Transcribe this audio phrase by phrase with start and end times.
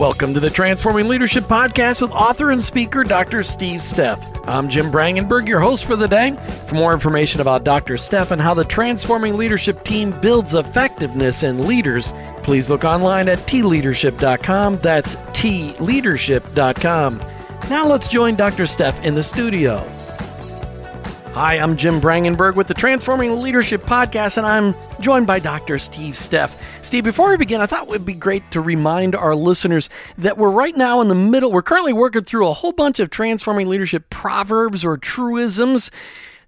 [0.00, 3.42] Welcome to the Transforming Leadership Podcast with author and speaker Dr.
[3.42, 4.18] Steve Steff.
[4.48, 6.30] I'm Jim Brangenberg, your host for the day.
[6.68, 7.96] For more information about Dr.
[7.96, 13.40] Steff and how the Transforming Leadership team builds effectiveness in leaders, please look online at
[13.40, 14.78] tleadership.com.
[14.78, 17.22] That's tleadership.com.
[17.68, 18.62] Now let's join Dr.
[18.62, 19.86] Steff in the studio.
[21.34, 25.78] Hi, I'm Jim Brangenberg with the Transforming Leadership Podcast, and I'm joined by Dr.
[25.78, 26.60] Steve Steff.
[26.82, 29.88] Steve, before we begin, I thought it would be great to remind our listeners
[30.18, 31.52] that we're right now in the middle.
[31.52, 35.92] We're currently working through a whole bunch of Transforming Leadership proverbs or truisms.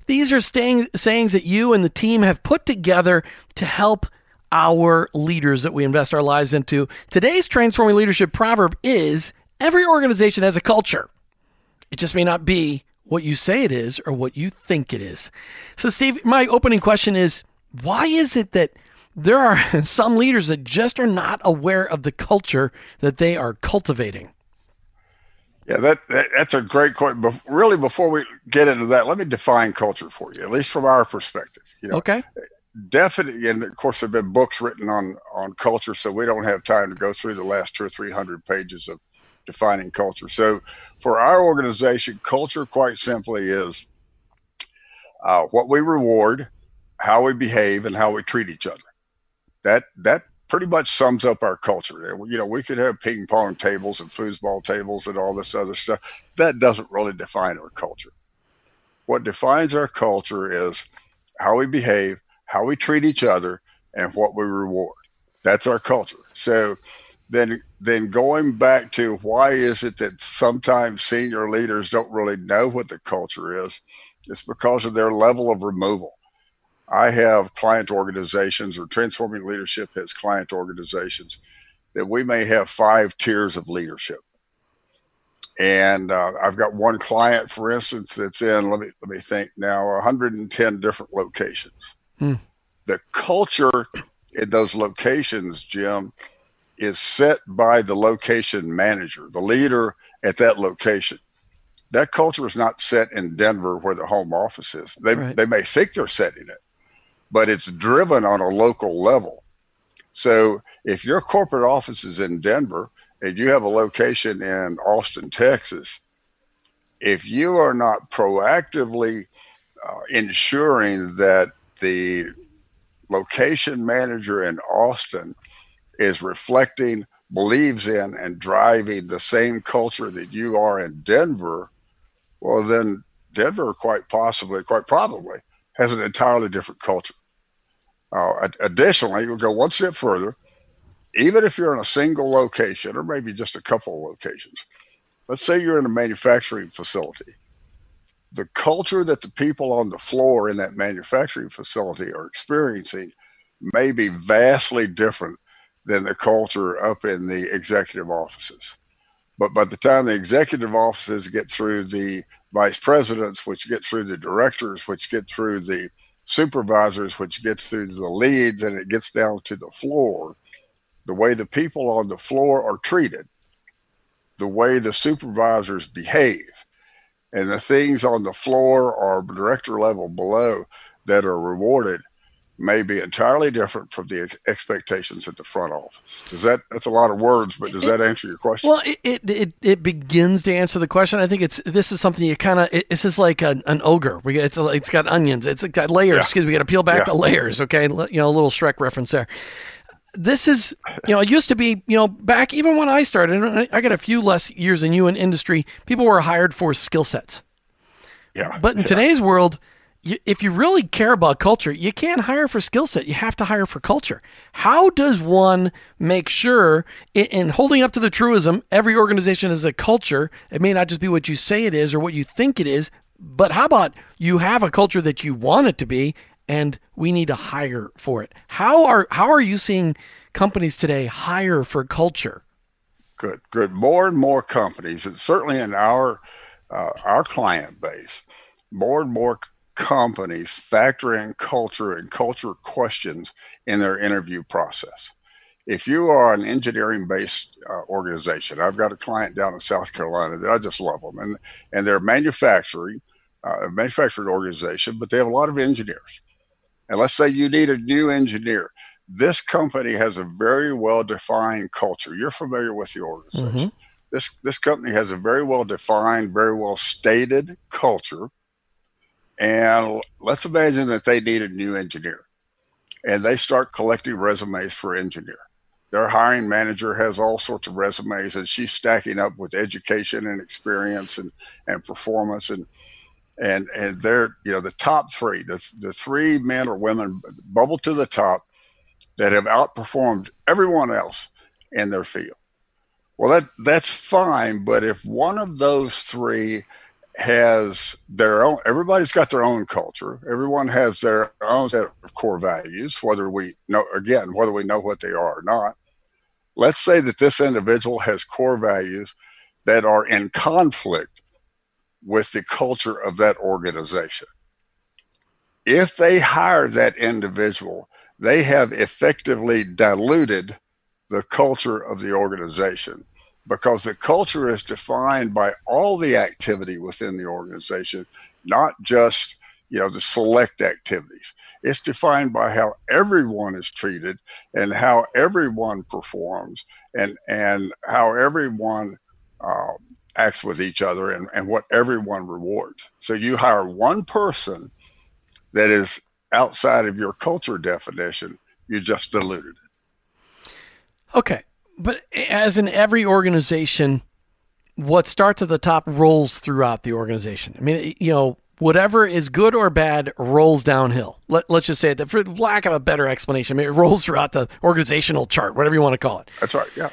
[0.06, 3.22] These are saying, sayings that you and the team have put together
[3.54, 4.06] to help
[4.50, 6.88] our leaders that we invest our lives into.
[7.08, 11.08] Today's Transforming Leadership proverb is every organization has a culture.
[11.92, 15.02] It just may not be what you say it is or what you think it
[15.02, 15.30] is.
[15.76, 17.44] So, Steve, my opening question is
[17.82, 18.72] why is it that
[19.14, 23.52] there are some leaders that just are not aware of the culture that they are
[23.52, 24.30] cultivating?
[25.68, 27.20] Yeah, that, that that's a great question.
[27.20, 30.70] But really, before we get into that, let me define culture for you, at least
[30.70, 31.62] from our perspective.
[31.82, 32.24] You know, okay.
[32.88, 36.44] Definitely, and of course, there have been books written on on culture, so we don't
[36.44, 38.98] have time to go through the last two or three hundred pages of
[39.46, 40.28] defining culture.
[40.28, 40.60] So,
[41.00, 43.86] for our organization, culture quite simply is
[45.22, 46.48] uh, what we reward,
[47.00, 48.82] how we behave, and how we treat each other.
[49.62, 52.18] That that pretty much sums up our culture.
[52.28, 55.74] You know, we could have ping pong tables and foosball tables and all this other
[55.74, 56.00] stuff.
[56.36, 58.10] That doesn't really define our culture.
[59.06, 60.84] What defines our culture is
[61.38, 63.62] how we behave, how we treat each other,
[63.94, 64.94] and what we reward.
[65.42, 66.18] That's our culture.
[66.34, 66.76] So
[67.32, 72.68] then then going back to why is it that sometimes senior leaders don't really know
[72.68, 73.80] what the culture is
[74.28, 76.12] it's because of their level of removal.
[76.88, 81.38] I have client organizations or transforming leadership has client organizations
[81.94, 84.18] that we may have five tiers of leadership.
[85.60, 89.50] And uh, i've got one client for instance that's in let me let me think
[89.58, 91.74] now 110 different locations.
[92.18, 92.34] Hmm.
[92.86, 93.86] the culture
[94.32, 96.14] in those locations jim
[96.82, 99.94] is set by the location manager, the leader
[100.24, 101.18] at that location.
[101.92, 104.96] That culture is not set in Denver where the home office is.
[104.96, 105.36] They, right.
[105.36, 106.58] they may think they're setting it,
[107.30, 109.44] but it's driven on a local level.
[110.12, 112.90] So if your corporate office is in Denver
[113.20, 116.00] and you have a location in Austin, Texas,
[117.00, 119.26] if you are not proactively
[119.86, 122.26] uh, ensuring that the
[123.08, 125.36] location manager in Austin
[125.98, 131.70] is reflecting, believes in, and driving the same culture that you are in Denver,
[132.40, 135.38] well, then Denver quite possibly, quite probably,
[135.76, 137.14] has an entirely different culture.
[138.12, 140.34] Uh, additionally, we'll go one step further.
[141.14, 144.66] Even if you're in a single location, or maybe just a couple of locations,
[145.28, 147.32] let's say you're in a manufacturing facility.
[148.32, 153.12] The culture that the people on the floor in that manufacturing facility are experiencing
[153.60, 155.38] may be vastly different
[155.84, 158.76] than the culture up in the executive offices.
[159.38, 162.22] But by the time the executive offices get through the
[162.52, 165.90] vice presidents, which get through the directors, which get through the
[166.24, 170.36] supervisors, which gets through the leads, and it gets down to the floor,
[171.06, 173.26] the way the people on the floor are treated,
[174.38, 176.50] the way the supervisors behave,
[177.32, 180.64] and the things on the floor or director level below
[181.06, 182.00] that are rewarded
[182.62, 186.22] may be entirely different from the expectations at the front office.
[186.30, 188.70] Does that that's a lot of words, but does it, that answer your question?
[188.70, 191.18] Well, it, it, it it begins to answer the question.
[191.18, 193.80] I think it's this is something you kind of it, this is like an, an
[193.84, 194.20] ogre.
[194.24, 195.44] We it's a, it's got onions.
[195.44, 196.16] It's got layers.
[196.16, 196.22] Yeah.
[196.22, 196.48] Excuse me.
[196.48, 197.04] We got to peel back yeah.
[197.04, 197.60] the layers.
[197.60, 199.26] Okay, you know, a little Shrek reference there.
[200.14, 200.76] This is,
[201.08, 203.92] you know, it used to be, you know, back even when I started, I got
[203.92, 207.42] a few less years than you in industry, people were hired for skill sets.
[208.34, 208.58] Yeah.
[208.60, 208.88] But in yeah.
[208.88, 209.58] today's world,
[210.04, 213.06] if you really care about culture, you can't hire for skill set.
[213.06, 214.20] You have to hire for culture.
[214.52, 219.72] How does one make sure, in, holding up to the truism, every organization is a
[219.72, 220.30] culture?
[220.50, 222.66] It may not just be what you say it is or what you think it
[222.66, 226.16] is, but how about you have a culture that you want it to be,
[226.48, 228.34] and we need to hire for it?
[228.48, 229.94] How are how are you seeing
[230.32, 232.42] companies today hire for culture?
[233.18, 233.70] Good, good.
[233.70, 236.20] More and more companies, and certainly in our
[236.68, 238.24] uh, our client base,
[238.72, 239.38] more and more
[239.74, 243.32] companies factor in culture and culture questions
[243.66, 245.10] in their interview process.
[245.66, 249.92] If you are an engineering based uh, organization, I've got a client down in South
[249.92, 251.38] Carolina that I just love them, and,
[251.72, 253.00] and they're manufacturing,
[253.44, 256.20] uh, a manufacturing organization, but they have a lot of engineers.
[256.88, 258.72] And let's say you need a new engineer.
[259.08, 262.14] this company has a very well defined culture.
[262.14, 263.58] You're familiar with the organization.
[263.58, 263.68] Mm-hmm.
[264.10, 268.28] This this company has a very well defined, very well stated culture.
[269.38, 272.20] And let's imagine that they need a new engineer.
[273.04, 275.38] And they start collecting resumes for engineer.
[275.90, 280.40] Their hiring manager has all sorts of resumes and she's stacking up with education and
[280.40, 281.32] experience and,
[281.66, 282.48] and performance.
[282.50, 282.66] And
[283.38, 287.78] and and they're you know the top three the, the three men or women bubble
[287.78, 288.42] to the top
[289.16, 291.28] that have outperformed everyone else
[291.72, 292.36] in their field.
[293.18, 294.64] Well that that's fine.
[294.64, 296.64] But if one of those three
[297.16, 300.18] has their own everybody's got their own culture.
[300.30, 304.80] Everyone has their own set of core values whether we know again whether we know
[304.80, 305.76] what they are or not.
[306.56, 309.14] Let's say that this individual has core values
[309.64, 311.20] that are in conflict
[312.04, 314.28] with the culture of that organization.
[315.64, 317.88] If they hire that individual
[318.18, 320.56] they have effectively diluted
[321.10, 323.04] the culture of the organization
[323.46, 328.06] because the culture is defined by all the activity within the organization,
[328.44, 329.36] not just
[329.68, 331.34] you know the select activities.
[331.62, 334.18] It's defined by how everyone is treated
[334.54, 338.98] and how everyone performs and and how everyone
[339.40, 339.72] uh,
[340.16, 342.90] acts with each other and, and what everyone rewards.
[343.00, 344.70] So you hire one person
[345.52, 346.00] that is
[346.32, 348.38] outside of your culture definition,
[348.68, 350.48] you just diluted it.
[351.14, 351.42] Okay.
[351.78, 354.02] But as in every organization,
[354.76, 357.54] what starts at the top rolls throughout the organization.
[357.58, 361.20] I mean, you know, whatever is good or bad rolls downhill.
[361.28, 364.04] Let, us just say that for lack of a better explanation, I mean, it rolls
[364.04, 366.30] throughout the organizational chart, whatever you want to call it.
[366.40, 366.68] That's right.
[366.76, 366.90] Yeah.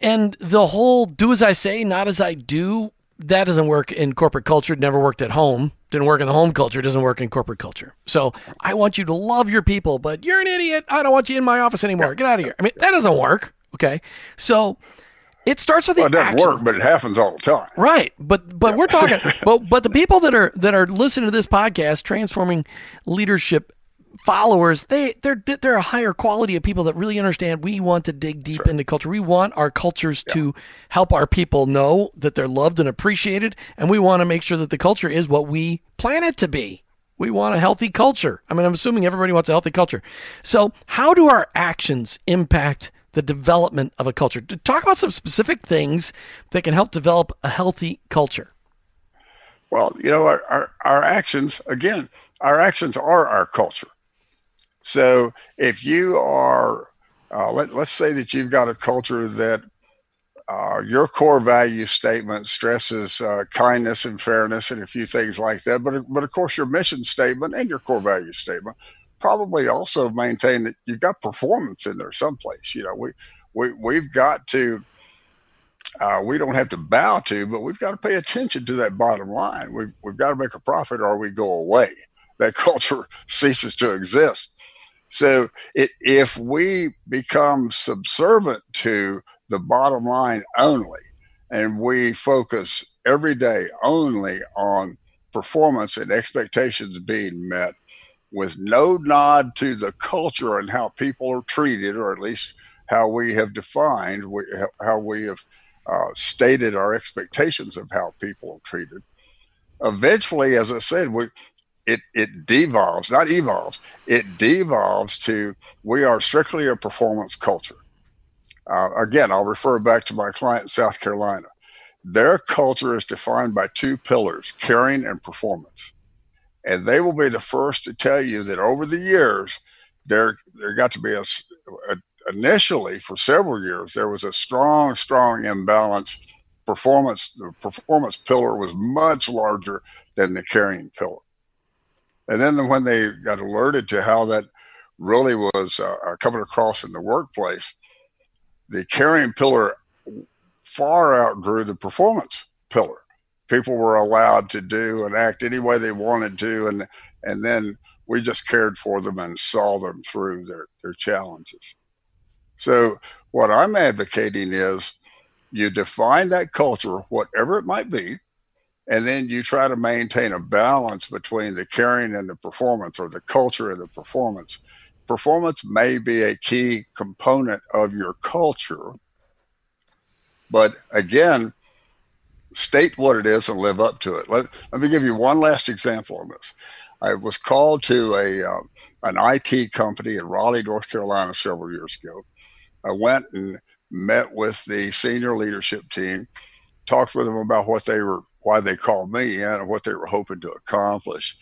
[0.00, 2.92] And the whole do as I say, not as I do,
[3.24, 4.72] that doesn't work in corporate culture.
[4.72, 5.72] It never worked at home.
[5.90, 6.82] Didn't work in the home culture.
[6.82, 7.94] Doesn't work in corporate culture.
[8.06, 8.32] So
[8.62, 10.84] I want you to love your people, but you're an idiot.
[10.88, 12.14] I don't want you in my office anymore.
[12.14, 12.54] Get out of here.
[12.58, 13.54] I mean, that doesn't work.
[13.74, 14.00] Okay.
[14.36, 14.78] So
[15.46, 16.48] it starts with the well, it doesn't action.
[16.48, 17.68] work, but it happens all the time.
[17.76, 18.12] Right.
[18.18, 18.76] But but yeah.
[18.76, 22.64] we're talking but but the people that are that are listening to this podcast, transforming
[23.06, 23.72] leadership
[24.24, 28.12] followers, they they're they're a higher quality of people that really understand we want to
[28.12, 28.70] dig deep sure.
[28.70, 29.08] into culture.
[29.08, 30.34] We want our cultures yeah.
[30.34, 30.54] to
[30.88, 34.56] help our people know that they're loved and appreciated, and we want to make sure
[34.56, 36.82] that the culture is what we plan it to be.
[37.18, 38.42] We want a healthy culture.
[38.50, 40.02] I mean, I'm assuming everybody wants a healthy culture.
[40.42, 44.40] So, how do our actions impact the development of a culture?
[44.40, 46.12] Talk about some specific things
[46.50, 48.52] that can help develop a healthy culture.
[49.70, 52.10] Well, you know, our, our, our actions, again,
[52.42, 53.88] our actions are our culture.
[54.82, 56.88] So if you are,
[57.30, 59.62] uh, let, let's say that you've got a culture that
[60.48, 65.62] uh, your core value statement stresses uh, kindness and fairness and a few things like
[65.64, 65.82] that.
[65.82, 68.76] But, but of course, your mission statement and your core value statement
[69.18, 72.74] probably also maintain that you've got performance in there someplace.
[72.74, 73.12] You know, we,
[73.54, 74.84] we, we've got to,
[76.00, 78.98] uh, we don't have to bow to, but we've got to pay attention to that
[78.98, 79.72] bottom line.
[79.72, 81.92] We've, we've got to make a profit or we go away.
[82.38, 84.51] That culture ceases to exist.
[85.12, 89.20] So it, if we become subservient to
[89.50, 91.00] the bottom line only,
[91.50, 94.96] and we focus every day only on
[95.30, 97.74] performance and expectations being met
[98.32, 102.54] with no nod to the culture and how people are treated, or at least
[102.86, 104.24] how we have defined,
[104.80, 105.44] how we have
[105.86, 109.02] uh, stated our expectations of how people are treated.
[109.82, 111.26] Eventually, as I said, we,
[111.86, 113.80] it it devolves, not evolves.
[114.06, 117.76] It devolves to we are strictly a performance culture.
[118.66, 121.48] Uh, again, I'll refer back to my client in South Carolina.
[122.04, 125.92] Their culture is defined by two pillars: caring and performance.
[126.64, 129.58] And they will be the first to tell you that over the years,
[130.06, 131.22] there there got to be a,
[131.90, 131.96] a
[132.32, 136.18] initially for several years there was a strong, strong imbalance.
[136.64, 139.82] Performance the performance pillar was much larger
[140.14, 141.18] than the caring pillar.
[142.32, 144.46] And then when they got alerted to how that
[144.96, 147.74] really was uh, uh, coming across in the workplace,
[148.70, 149.76] the caring pillar
[150.62, 152.96] far outgrew the performance pillar.
[153.48, 156.88] People were allowed to do and act any way they wanted to, and
[157.22, 161.74] and then we just cared for them and saw them through their, their challenges.
[162.56, 162.96] So
[163.32, 164.94] what I'm advocating is
[165.50, 168.20] you define that culture, whatever it might be,
[168.92, 173.08] and then you try to maintain a balance between the caring and the performance or
[173.08, 174.58] the culture and the performance.
[175.06, 178.92] Performance may be a key component of your culture
[180.52, 181.52] but again
[182.54, 184.28] state what it is and live up to it.
[184.28, 186.52] Let, let me give you one last example on this.
[187.00, 188.60] I was called to a uh,
[189.04, 192.22] an IT company in Raleigh, North Carolina, several years ago.
[192.84, 193.58] I went and
[193.90, 196.28] met with the senior leadership team,
[196.86, 199.94] talked with them about what they were, why they called me in, and what they
[199.94, 201.36] were hoping to accomplish.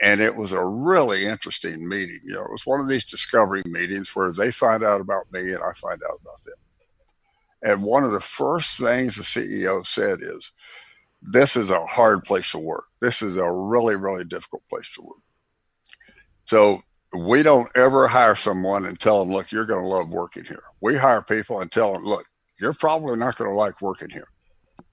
[0.00, 2.20] And it was a really interesting meeting.
[2.24, 5.40] You know, it was one of these discovery meetings where they find out about me
[5.52, 6.54] and I find out about them.
[7.62, 10.52] And one of the first things the CEO said is,
[11.22, 12.84] this is a hard place to work.
[13.00, 15.22] This is a really, really difficult place to work.
[16.44, 16.82] So
[17.16, 20.64] we don't ever hire someone and tell them, look, you're going to love working here.
[20.82, 22.26] We hire people and tell them, look,
[22.60, 24.28] you're probably not going to like working here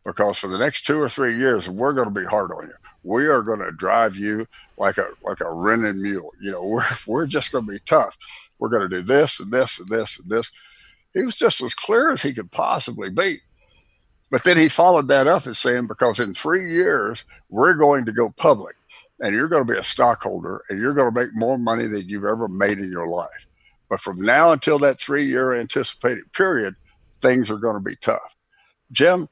[0.06, 2.74] because for the next two or three years, we're going to be hard on you.
[3.04, 6.32] We are going to drive you like a like a rented mule.
[6.42, 8.18] You know, we're we're just going to be tough.
[8.60, 10.52] We're going to do this and this and this and this.
[11.14, 13.42] He was just as clear as he could possibly be.
[14.30, 18.14] But then he followed that up as saying, because in three years, we're going to
[18.14, 18.78] go public
[19.20, 22.08] and you're going to be a stockholder and you're going to make more money than
[22.08, 23.48] you've ever made in your life.
[23.90, 26.76] But from now until that three year anticipated period,
[27.22, 28.36] things are going to be tough.
[28.92, 29.28] Jim,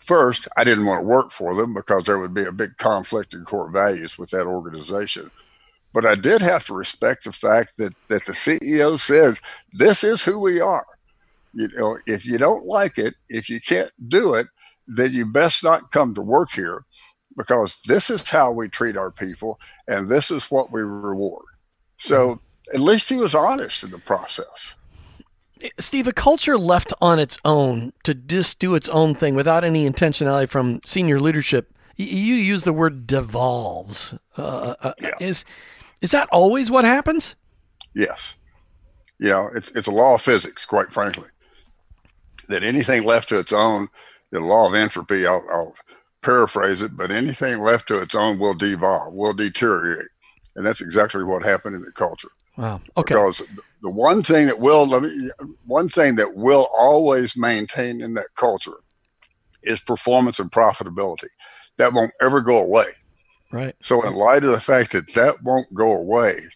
[0.00, 3.34] first, I didn't want to work for them because there would be a big conflict
[3.34, 5.30] in core values with that organization.
[5.92, 9.40] But I did have to respect the fact that, that the CEO says,
[9.72, 10.86] this is who we are.
[11.52, 14.46] You know, if you don't like it, if you can't do it,
[14.86, 16.84] then you best not come to work here
[17.36, 21.44] because this is how we treat our people and this is what we reward.
[21.98, 22.76] So mm-hmm.
[22.76, 24.74] at least he was honest in the process.
[25.78, 29.88] Steve, a culture left on its own to just do its own thing without any
[29.88, 34.14] intentionality from senior leadership, you use the word devolves.
[34.38, 35.10] Uh, uh, yeah.
[35.20, 35.44] Is
[36.00, 37.34] is that always what happens?
[37.94, 38.36] Yes.
[39.18, 41.28] You know, it's it's a law of physics, quite frankly
[42.50, 43.88] that anything left to its own,
[44.30, 45.74] the law of entropy, I'll, I'll
[46.20, 50.08] paraphrase it, but anything left to its own will devolve, will deteriorate.
[50.54, 52.32] And that's exactly what happened in the culture.
[52.60, 52.82] Wow.
[52.94, 53.14] Okay.
[53.14, 53.42] Because
[53.80, 55.30] the one thing that will, let me,
[55.64, 58.82] one thing that will always maintain in that culture
[59.62, 61.28] is performance and profitability.
[61.78, 62.88] That won't ever go away.
[63.50, 63.74] Right.
[63.80, 66.48] So, in light of the fact that that won't go away,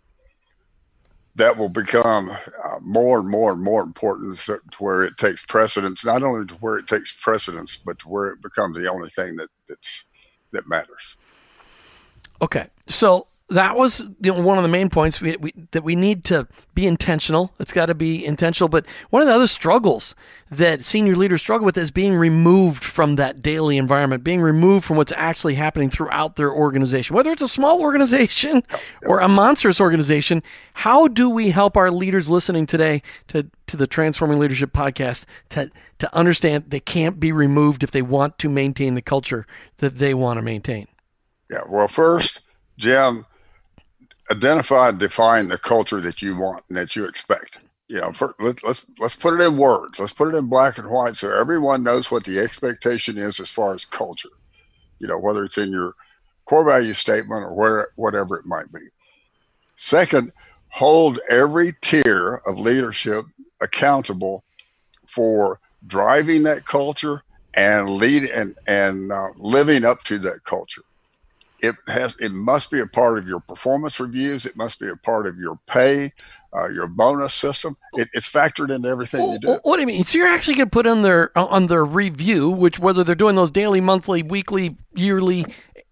[1.37, 6.04] that will become uh, more and more and more important to where it takes precedence,
[6.04, 9.37] not only to where it takes precedence, but to where it becomes the only thing
[9.37, 10.04] that that's
[10.52, 11.16] that matters.
[12.42, 15.94] Okay, so that was you know, one of the main points we, we, that we
[15.94, 17.52] need to be intentional.
[17.60, 18.68] It's got to be intentional.
[18.68, 20.14] But one of the other struggles
[20.50, 24.96] that senior leaders struggle with is being removed from that daily environment, being removed from
[24.96, 28.62] what's actually happening throughout their organization, whether it's a small organization
[29.04, 30.42] or a monstrous organization.
[30.72, 35.70] How do we help our leaders listening today to, to the Transforming Leadership podcast to,
[35.98, 39.46] to understand they can't be removed if they want to maintain the culture
[39.78, 40.88] that they want to maintain?
[41.50, 41.60] Yeah.
[41.68, 42.40] Well, first,
[42.78, 43.26] Jim,
[44.31, 47.59] identify and define the culture that you want and that you expect.
[47.88, 49.99] You know, for, let, let's let's put it in words.
[49.99, 53.50] Let's put it in black and white so everyone knows what the expectation is as
[53.50, 54.31] far as culture.
[54.99, 55.95] You know, whether it's in your
[56.47, 58.81] core value statement or where whatever it might be.
[59.76, 60.33] Second,
[60.69, 63.26] hold every tier of leadership
[63.61, 64.45] accountable
[65.07, 70.83] for driving that culture and lead and and uh, living up to that culture
[71.64, 74.97] it has it must be a part of your performance reviews it must be a
[74.97, 76.12] part of your pay
[76.54, 80.04] uh, your bonus system it, it's factored into everything you do what do you mean
[80.04, 83.35] so you're actually going to put on their on their review which whether they're doing
[83.35, 85.47] those daily monthly weekly yearly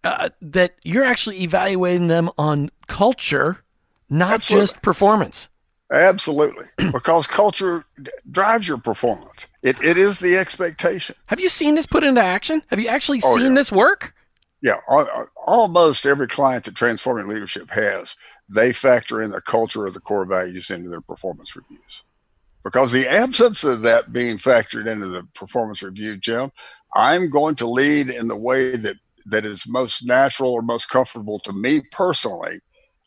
[0.04, 3.64] uh, that you're actually evaluating them on culture
[4.10, 4.62] not Absolutely.
[4.62, 5.48] just performance
[5.92, 7.84] Absolutely, because culture
[8.30, 9.46] drives your performance.
[9.62, 11.16] It, it is the expectation.
[11.26, 12.62] Have you seen this put into action?
[12.68, 13.56] Have you actually oh, seen yeah.
[13.56, 14.14] this work?
[14.62, 14.78] Yeah,
[15.44, 18.14] almost every client that Transforming Leadership has,
[18.48, 22.04] they factor in the culture of the core values into their performance reviews.
[22.64, 26.52] Because the absence of that being factored into the performance review, Jim,
[26.94, 31.40] I'm going to lead in the way that that is most natural or most comfortable
[31.40, 32.60] to me personally,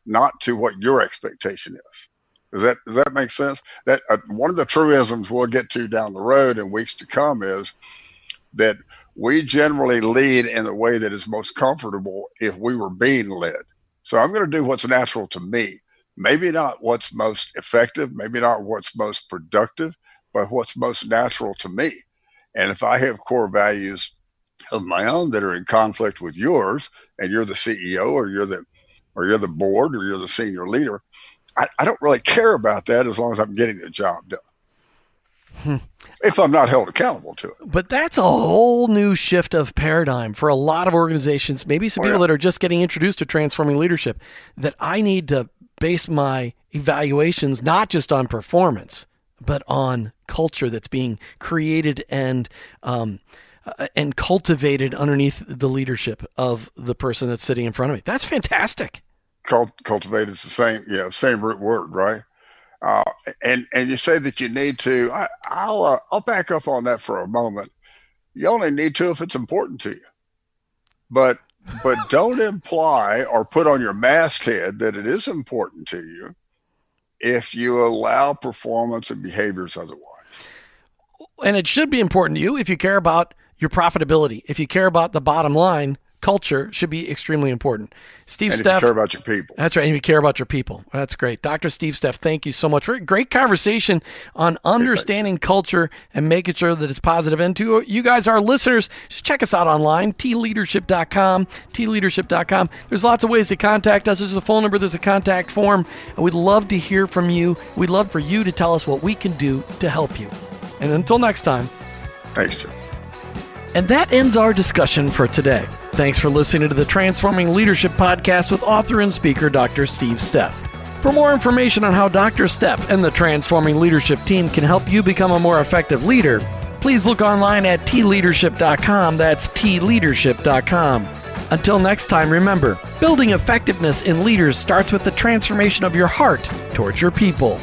[0.06, 2.08] not to what your expectation is.
[2.52, 3.62] Does that does that make sense?
[3.86, 7.06] That uh, one of the truisms we'll get to down the road in weeks to
[7.06, 7.74] come is
[8.54, 8.78] that
[9.16, 13.56] we generally lead in the way that is most comfortable if we were being led.
[14.04, 15.80] So I'm going to do what's natural to me.
[16.18, 19.98] Maybe not what's most effective, maybe not what's most productive,
[20.34, 22.04] but what's most natural to me.
[22.56, 24.12] And if I have core values
[24.72, 28.46] of my own that are in conflict with yours, and you're the CEO or you're
[28.46, 28.64] the
[29.16, 31.02] or you're the board or you're the senior leader,
[31.58, 34.40] I, I don't really care about that as long as I'm getting the job done.
[36.24, 37.56] If I'm not held accountable to it.
[37.66, 42.04] But that's a whole new shift of paradigm for a lot of organizations, maybe some
[42.04, 42.28] oh, people yeah.
[42.28, 44.20] that are just getting introduced to transforming leadership,
[44.58, 49.06] that I need to base my evaluations not just on performance,
[49.40, 52.50] but on culture that's being created and
[52.82, 53.20] um,
[53.66, 58.02] uh, and cultivated underneath the leadership of the person that's sitting in front of me.
[58.06, 59.02] That's fantastic.
[59.44, 62.24] Cult- cultivated is the same, yeah, same root word, right?
[62.86, 63.04] Uh,
[63.44, 65.12] and and you say that you need to.
[65.12, 65.28] I,
[65.68, 67.72] will uh, I'll back up on that for a moment.
[68.36, 70.06] You only need to if it's important to you,
[71.10, 71.40] but
[71.82, 76.36] but don't imply or put on your masthead that it is important to you
[77.20, 80.02] if you allow performance and behaviors otherwise.
[81.44, 84.68] And it should be important to you if you care about your profitability, if you
[84.68, 87.94] care about the bottom line, culture should be extremely important.
[88.26, 89.56] Steve and Steff, care about your people.
[89.60, 89.86] That's right.
[89.86, 90.84] And you care about your people.
[90.92, 91.44] That's great.
[91.44, 91.70] Dr.
[91.70, 92.86] Steve Steff, thank you so much.
[92.86, 94.02] for a great conversation
[94.36, 97.40] on understanding culture and making sure that it's positive.
[97.40, 102.70] And to you guys, our listeners, just check us out online, tleadership.com, tleadership.com.
[102.90, 104.18] There's lots of ways to contact us.
[104.18, 105.86] There's a phone number, there's a contact form.
[106.16, 107.56] And we'd love to hear from you.
[107.76, 110.32] We'd love for you to tell us what we can do to help you.
[110.80, 111.68] And until next time.
[112.34, 112.72] Thanks, Jim.
[113.76, 115.68] And that ends our discussion for today.
[115.96, 119.86] Thanks for listening to the Transforming Leadership Podcast with author and speaker Dr.
[119.86, 120.52] Steve Steff.
[121.02, 122.46] For more information on how Dr.
[122.46, 126.42] Steff and the Transforming Leadership team can help you become a more effective leader,
[126.82, 129.16] please look online at tleadership.com.
[129.16, 131.08] That's tleadership.com.
[131.52, 136.44] Until next time, remember building effectiveness in leaders starts with the transformation of your heart
[136.74, 137.58] towards your people.